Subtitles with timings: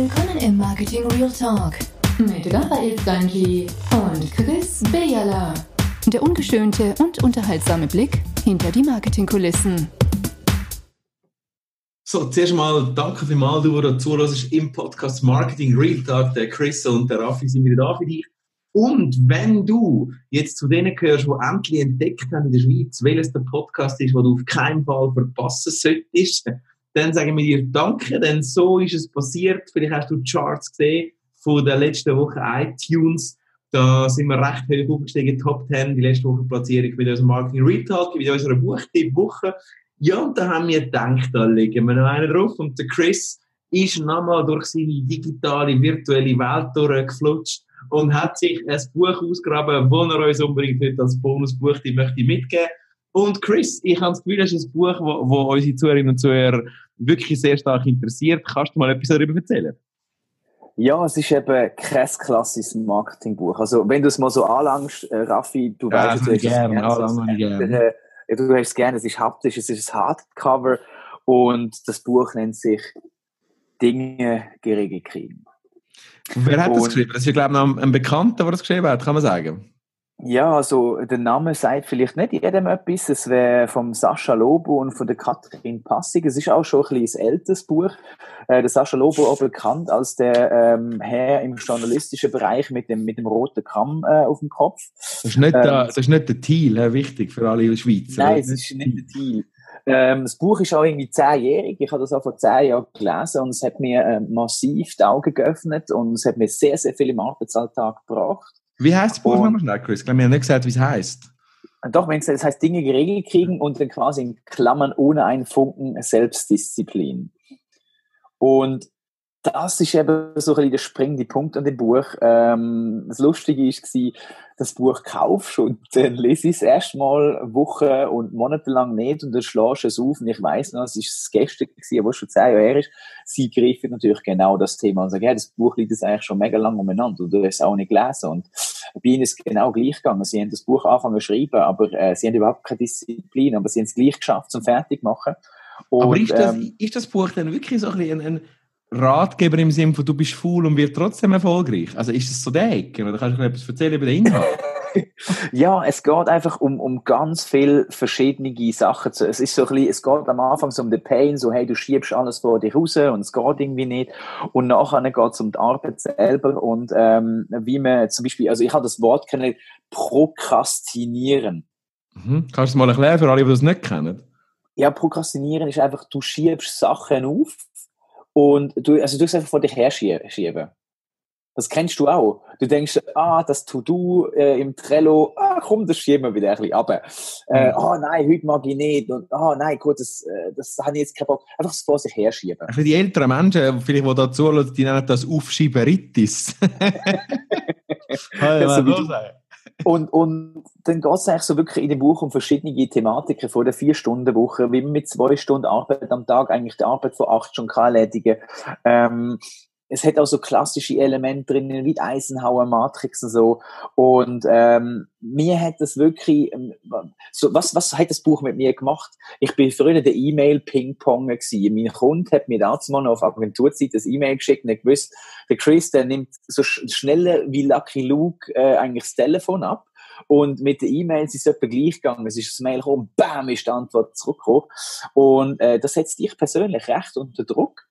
[0.00, 1.74] Willkommen im Marketing Real Talk
[2.20, 5.52] mit Raphael Stanji und Chris Bejala.
[6.06, 9.88] Der ungeschönte und unterhaltsame Blick hinter die Marketingkulissen.
[12.04, 16.32] So, zuerst mal danke vielmals, du, der zuhörst im Podcast Marketing Real Talk.
[16.34, 18.24] Der Chris und der Raffi sind wieder da für dich.
[18.70, 23.32] Und wenn du jetzt zu denen gehörst, die endlich entdeckt haben in der Schweiz, welches
[23.32, 26.46] der Podcast ist, den du auf keinen Fall verpassen solltest,
[26.98, 29.70] dann sagen wir dir Danke, denn so ist es passiert.
[29.72, 33.38] Vielleicht hast du die Charts gesehen von der letzten Woche iTunes.
[33.70, 37.64] Da sind wir recht hoch aufgestiegen, Top 10, die letzte Woche Platzierung mit unserem Marketing
[37.64, 39.54] Retalk, mit unserer Buchtipp-Woche.
[39.98, 42.58] Ja, und da haben wir gedacht, da legen wir noch einen drauf.
[42.58, 48.80] Und der Chris ist nochmal durch seine digitale, virtuelle Welt durchgeflutscht und hat sich ein
[48.94, 52.68] Buch ausgraben, das er uns unbedingt heute als Bonusbuch möchte mitgeben
[53.12, 56.18] und Chris, ich habe das Gefühl, das ist ein Buch, wo, wo unsere Zuhörerinnen und
[56.18, 56.62] Zuhörer
[56.98, 58.44] wirklich sehr stark interessiert.
[58.46, 59.76] Kannst du mal etwas darüber erzählen?
[60.76, 63.58] Ja, es ist eben kein klassisches Marketingbuch.
[63.58, 66.42] Also, wenn du es mal so anlangst, äh, Raffi, du ja, weißt, du hast es
[66.42, 67.36] gerne.
[67.36, 67.94] gerne.
[68.28, 70.78] Äh, du hast es gerne, es ist haptisch, es ist ein Hardcover
[71.24, 72.80] und das Buch nennt sich
[73.82, 75.44] Dinge geregelt kriegen.
[76.36, 77.10] Wer hat und, das geschrieben?
[77.12, 79.72] Das ist ja, glaube ich, ein, ein Bekannter, der das geschrieben hat, kann man sagen.
[80.20, 83.08] Ja, also der Name sagt vielleicht nicht jedem etwas.
[83.08, 86.26] Es wäre vom Sascha Lobo und von der Katrin Passig.
[86.26, 87.92] Es ist auch schon ein bisschen ein älteres Buch.
[88.48, 93.04] Äh, der Sascha Lobo auch bekannt als der ähm, Herr im journalistischen Bereich mit dem,
[93.04, 94.80] mit dem roten Kamm äh, auf dem Kopf.
[94.98, 97.70] Das ist nicht, ähm, der, das ist nicht der Thiel, äh, wichtig für alle in
[97.70, 98.16] der Schweiz.
[98.16, 99.44] Nein, es ist nicht der Thiel.
[99.86, 101.76] Ähm, das Buch ist auch irgendwie zehnjährig.
[101.78, 105.04] Ich habe das auch vor zehn Jahren gelesen und es hat mir äh, massiv die
[105.04, 108.52] Augen geöffnet und es hat mir sehr, sehr viel im Arbeitsalltag gebracht.
[108.78, 110.00] Wie heißt das Buch nochmal schnell, Chris?
[110.00, 111.32] Ich glaube, wir haben nicht gesagt, wie es heißt.
[111.90, 115.46] Doch, wenn es das heißt Dinge geregelt kriegen und dann quasi in Klammern ohne einen
[115.46, 117.32] Funken Selbstdisziplin.
[118.38, 118.88] Und
[119.42, 122.04] das ist eben so ein bisschen der springende Punkt an dem Buch.
[122.20, 124.12] Ähm, das Lustige war,
[124.56, 129.30] das Buch kaufst und dann lese ich es erstmal Wochen und Monate lang nicht und
[129.30, 131.68] dann schlägst du es auf und ich weiss noch, es ist das gestern
[132.00, 132.90] aber schon zehn Jahre her ist.
[133.24, 136.38] Sie greifen natürlich genau das Thema und sagen, ja, das Buch liegt jetzt eigentlich schon
[136.38, 138.50] mega lang umeinander und du hast es auch nicht gelesen und
[138.94, 140.24] bei ihnen ist es genau gleich gegangen.
[140.24, 143.68] Sie haben das Buch angefangen zu schreiben, aber äh, sie haben überhaupt keine Disziplin, aber
[143.68, 145.34] sie haben es gleich geschafft zum fertig machen.
[145.90, 148.40] Und, aber ist das, ähm, ist das Buch dann wirklich so ein, ein
[148.90, 151.96] Ratgeber im Sinne von, du bist faul und wirst trotzdem erfolgreich?
[151.96, 153.04] Also ist das so der Ecke?
[153.04, 154.58] Oder kannst du etwas erzählen über den Inhalt?
[155.52, 159.12] ja, es geht einfach um, um ganz viele verschiedene Sachen.
[159.12, 161.66] Es ist so ein bisschen, es geht am Anfang so um den Pain, so hey,
[161.66, 164.10] du schiebst alles vor dich raus und es geht irgendwie nicht.
[164.52, 168.64] Und nachher geht es um die Arbeit selber und ähm, wie man zum Beispiel, also
[168.64, 169.54] ich habe das Wort kennen,
[169.90, 171.68] prokrastinieren.
[172.14, 172.48] Mhm.
[172.52, 174.22] Kannst du es mal erklären für alle, die das nicht kennen?
[174.76, 177.56] Ja, prokrastinieren ist einfach, du schiebst Sachen auf
[178.38, 180.70] und du, also du es einfach vor dich her schieben.
[181.56, 182.42] Das kennst du auch.
[182.60, 186.56] Du denkst, ah, das To-Do äh, im Trello, ah, komm, das schieben wir wieder ein
[186.56, 186.88] bisschen ab.
[187.48, 189.10] Äh, oh nein, heute mag ich nicht.
[189.10, 191.42] Und, oh nein, gut, das, äh, das habe ich jetzt keinen Bock.
[191.58, 192.68] Einfach das vor sich her schieben.
[192.72, 196.54] Für die älteren Menschen, vielleicht, die da zuhören, die nennen das Aufschieberitis.
[198.40, 198.84] ja, so
[199.88, 203.64] und, und dann geht es eigentlich so wirklich in dem Buch um verschiedene Thematiken von
[203.64, 207.52] der Vier-Stunden-Woche, wie man mit zwei Stunden Arbeit am Tag eigentlich die Arbeit von acht
[207.52, 208.36] Stunden kann erledigen.
[208.84, 209.38] Ähm,
[209.88, 213.60] es hat auch so klassische Elemente drin, wie die Eisenhower Matrix und so.
[213.94, 216.74] Und ähm, mir hat das wirklich, ähm,
[217.32, 219.10] so, was, was hat das Buch mit mir gemacht?
[219.40, 221.74] Ich bin früher der E-Mail-Ping-Pong gewesen.
[221.74, 225.14] Mein Kunde hat mir damals mal auf Agenturzeit das E-Mail geschickt und ich wusste,
[225.48, 229.86] der Chris, der nimmt so schneller wie Lucky Luke äh, eigentlich das Telefon ab.
[230.26, 232.26] Und mit den E-Mails ist es etwa gleich gegangen.
[232.26, 234.64] Es ist das Mail gekommen, bam, ist die Antwort zurückgekommen.
[235.14, 237.87] Und äh, das setzt dich persönlich recht unter Druck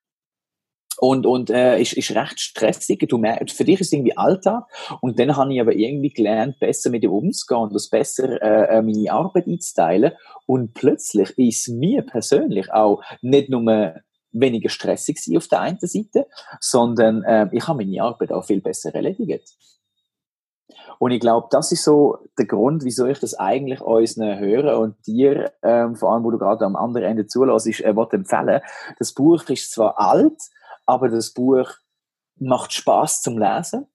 [1.00, 3.06] und, und äh, ist, ist recht stressig.
[3.08, 4.66] Du merkst, für dich ist es irgendwie Alltag.
[5.02, 8.78] Und dann habe ich aber irgendwie gelernt, besser mit dem umzugehen und das besser äh,
[8.78, 10.14] äh meine Arbeit einzuteilen.
[10.46, 13.96] Und plötzlich ist mir persönlich auch nicht nur
[14.32, 16.28] weniger stressig auf der einen Seite,
[16.60, 19.56] sondern äh, ich habe meine Arbeit auch viel besser erledigt.
[21.00, 24.96] Und ich glaube, das ist so der Grund, wieso ich das eigentlich unseren Hörer und
[25.06, 28.62] dir, ähm, vor allem, wo du gerade am anderen Ende zulässt, äh, empfehlen.
[28.98, 30.42] Das Buch ist zwar alt,
[30.88, 31.70] aber das Buch
[32.40, 33.86] macht Spaß zum Lesen.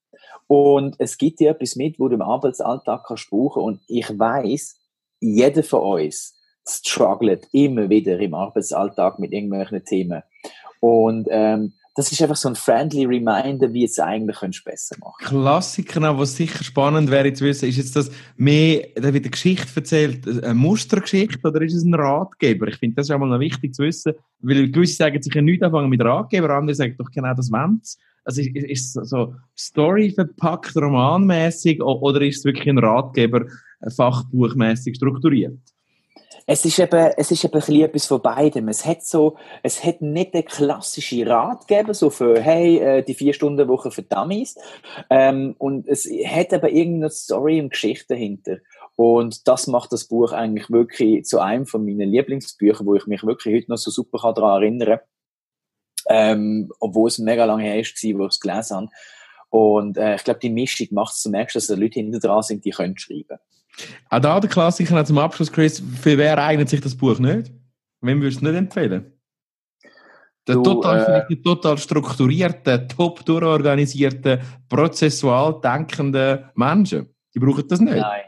[0.46, 3.62] Und es gibt dir etwas mit, wo du im Arbeitsalltag kannst brauchen.
[3.62, 4.78] Und ich weiß,
[5.20, 10.22] jeder von uns struggelt immer wieder im Arbeitsalltag mit irgendwelchen Themen.
[10.80, 15.18] Und ähm, das ist einfach so ein friendly Reminder, wie es eigentlich könntest besser machen.
[15.18, 19.68] Klassiker, was sicher spannend wäre zu wissen, ist jetzt das mehr, da wird eine Geschichte
[19.76, 22.68] erzählt, eine Mustergeschichte oder ist es ein Ratgeber?
[22.68, 25.42] Ich finde das ist auch mal noch wichtig zu wissen, weil gewisse sagen sich ja
[25.42, 27.80] nicht anfangen mit Ratgeber, andere sagen doch genau das wollen
[28.24, 33.44] Also ist, ist so Story verpackt, romanmäßig oder ist es wirklich ein Ratgeber,
[33.94, 35.58] fachbuchmäßig strukturiert?
[36.46, 38.68] Es ist eben, es ist eben ein etwas von beidem.
[38.68, 43.32] Es hat so, es hat nicht den klassischen Ratgeber, so für, hey, äh, die vier
[43.32, 44.56] Stunden Woche für Dummies.
[45.10, 48.58] Ähm, und es hat aber irgendeine Story und Geschichte dahinter.
[48.96, 53.24] Und das macht das Buch eigentlich wirklich zu einem von meinen Lieblingsbüchern, wo ich mich
[53.24, 55.02] wirklich heute noch so super daran erinnere.
[56.08, 58.88] Ähm, obwohl es mega lange her ist, wo ich es gelesen habe.
[59.50, 62.42] Und äh, ich glaube, die Mischung macht es, du merkst, dass da Leute hinter dran
[62.42, 63.38] sind, die können schreiben.
[64.10, 65.82] Auch da der Klassiker zum Abschluss, Chris.
[66.00, 67.52] Für wer eignet sich das Buch nicht?
[68.00, 69.12] Wem würdest du nicht empfehlen?
[70.46, 77.14] Der du, total, äh, total strukturierten, top durchorganisierten, prozessual denkenden Menschen.
[77.34, 77.96] Die brauchen das nicht.
[77.96, 78.22] Nein.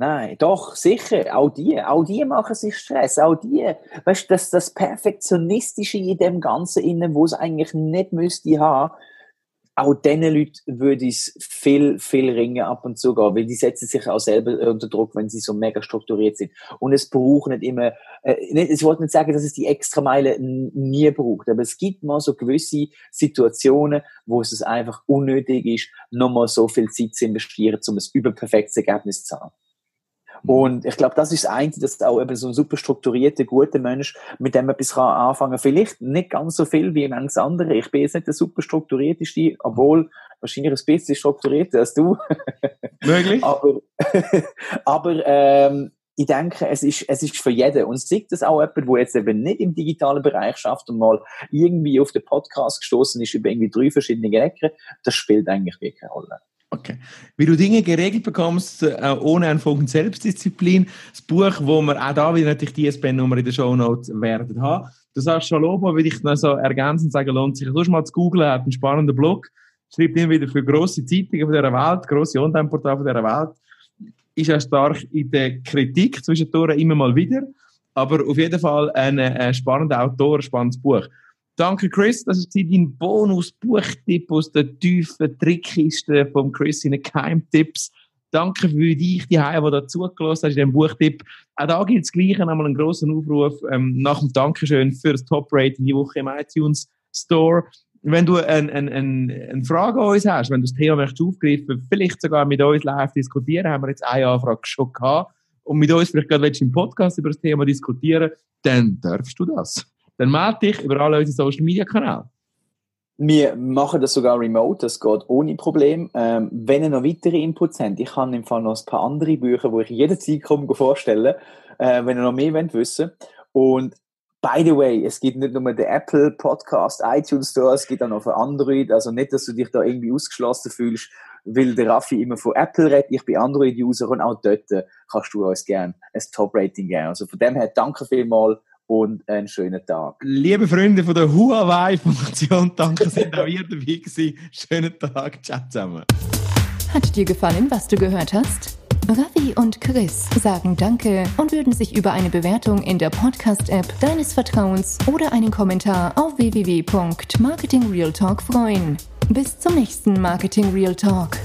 [0.00, 1.36] Nein, doch, sicher.
[1.36, 3.18] Auch die, auch die machen sich Stress.
[3.18, 3.74] Auch die,
[4.04, 8.94] weißt du, das, das Perfektionistische in dem Ganzen innen, wo es eigentlich nicht müsste haben,
[9.78, 13.86] auch diesen Leuten würde ich viel, viel ringen ab und zu gehen, weil die setzen
[13.86, 16.50] sich auch selber unter Druck, wenn sie so mega strukturiert sind.
[16.80, 17.92] Und es braucht nicht immer,
[18.22, 22.02] äh, ich wollte nicht sagen, dass es die extra Meile nie braucht, aber es gibt
[22.02, 27.78] mal so gewisse Situationen, wo es einfach unnötig ist, nochmal so viel Zeit zu investieren,
[27.86, 29.52] um ein überperfektes Ergebnis zu haben.
[30.42, 30.50] Mhm.
[30.50, 33.78] Und ich glaube, das ist das eine, dass auch eben so ein super strukturierter, guter
[33.78, 37.74] Mensch mit dem etwas kann anfangen Vielleicht nicht ganz so viel wie manches andere.
[37.74, 42.16] Ich bin jetzt nicht der super strukturierteste, obwohl wahrscheinlich ein bisschen strukturierter als du.
[43.04, 43.42] Möglich.
[43.42, 43.80] aber
[44.84, 47.84] aber ähm, ich denke, es ist, es ist für jeden.
[47.84, 51.22] Und sieht das auch jemand, der jetzt eben nicht im digitalen Bereich schafft und mal
[51.52, 54.70] irgendwie auf den Podcast gestoßen ist über irgendwie drei verschiedene Ecken,
[55.04, 56.40] das spielt eigentlich wirklich eine Rolle.
[56.70, 56.98] Okay.
[57.38, 60.86] Wie du Dinge geregelt bekommst, äh, ohne einen Funken Selbstdisziplin.
[61.10, 64.60] Das Buch, wo wir auch da wieder natürlich die ISBN-Nummer in den Show Notes werden
[64.60, 64.88] haben.
[65.14, 67.68] Du sagst Shalobo, würde ich noch so ergänzend sagen, lohnt sich.
[67.68, 69.48] Du mal zu googlen, hat einen spannenden Blog,
[69.94, 73.56] schreibt immer wieder für grosse Zeitungen von dieser Welt, grosse Online-Portale von dieser Welt.
[74.34, 77.42] Ist ja stark in der Kritik zwischendurch immer mal wieder.
[77.94, 81.08] Aber auf jeden Fall ein, ein spannender Autor, ein spannendes Buch.
[81.58, 82.22] Danke, Chris.
[82.22, 87.90] Das ist dein Bonus-Buchtipp aus der tiefen Trickkiste von Chris in den Keimtipps.
[88.30, 91.24] Danke für dich, die Haie, die dazugelassen hast in diesem Buchtipp.
[91.56, 95.24] Auch da gilt das Gleiche, einmal einen grossen Aufruf ähm, nach dem Dankeschön für das
[95.24, 97.64] Top-Rating die Woche im iTunes Store.
[98.02, 101.20] Wenn du eine ein, ein, ein Frage an uns hast, wenn du das Thema möchtest
[101.22, 105.34] aufgreifen, vielleicht sogar mit uns live diskutieren, haben wir jetzt eine Anfrage schon gehabt,
[105.64, 108.30] und mit uns vielleicht gerade im Podcast über das Thema diskutieren,
[108.62, 109.84] dann darfst du das
[110.18, 112.28] dann melde dich über alle unsere Social Media Kanäle.
[113.20, 116.08] Wir machen das sogar remote, das geht ohne Problem.
[116.14, 119.36] Ähm, wenn ihr noch weitere Inputs habt, ich habe im Fall noch ein paar andere
[119.36, 121.34] Bücher, wo ich jederzeit komme vorstellen,
[121.78, 123.10] äh, wenn ihr noch mehr wollt wissen.
[123.50, 123.96] Und
[124.40, 128.08] by the way, es gibt nicht nur den Apple Podcast, iTunes Store, es gibt auch
[128.08, 128.92] noch für Android.
[128.92, 131.10] Also nicht, dass du dich da irgendwie ausgeschlossen fühlst,
[131.44, 133.10] weil der Raffi immer von Apple redet.
[133.10, 134.70] Ich bin Android-User und auch dort
[135.10, 137.06] kannst du uns gerne ein Top-Rating geben.
[137.06, 140.16] Also von dem her danke vielmals und einen schönen Tag.
[140.22, 144.36] Liebe Freunde von der Huawei-Funktion, danke, dass ihr auch hier dabei gewesen.
[144.50, 146.02] Schönen Tag, ciao zusammen.
[146.92, 148.76] Hat dir gefallen, was du gehört hast?
[149.08, 154.34] Ravi und Chris sagen Danke und würden sich über eine Bewertung in der Podcast-App deines
[154.34, 158.98] Vertrauens oder einen Kommentar auf www.marketingrealtalk freuen.
[159.30, 161.38] Bis zum nächsten Marketing Real Talk.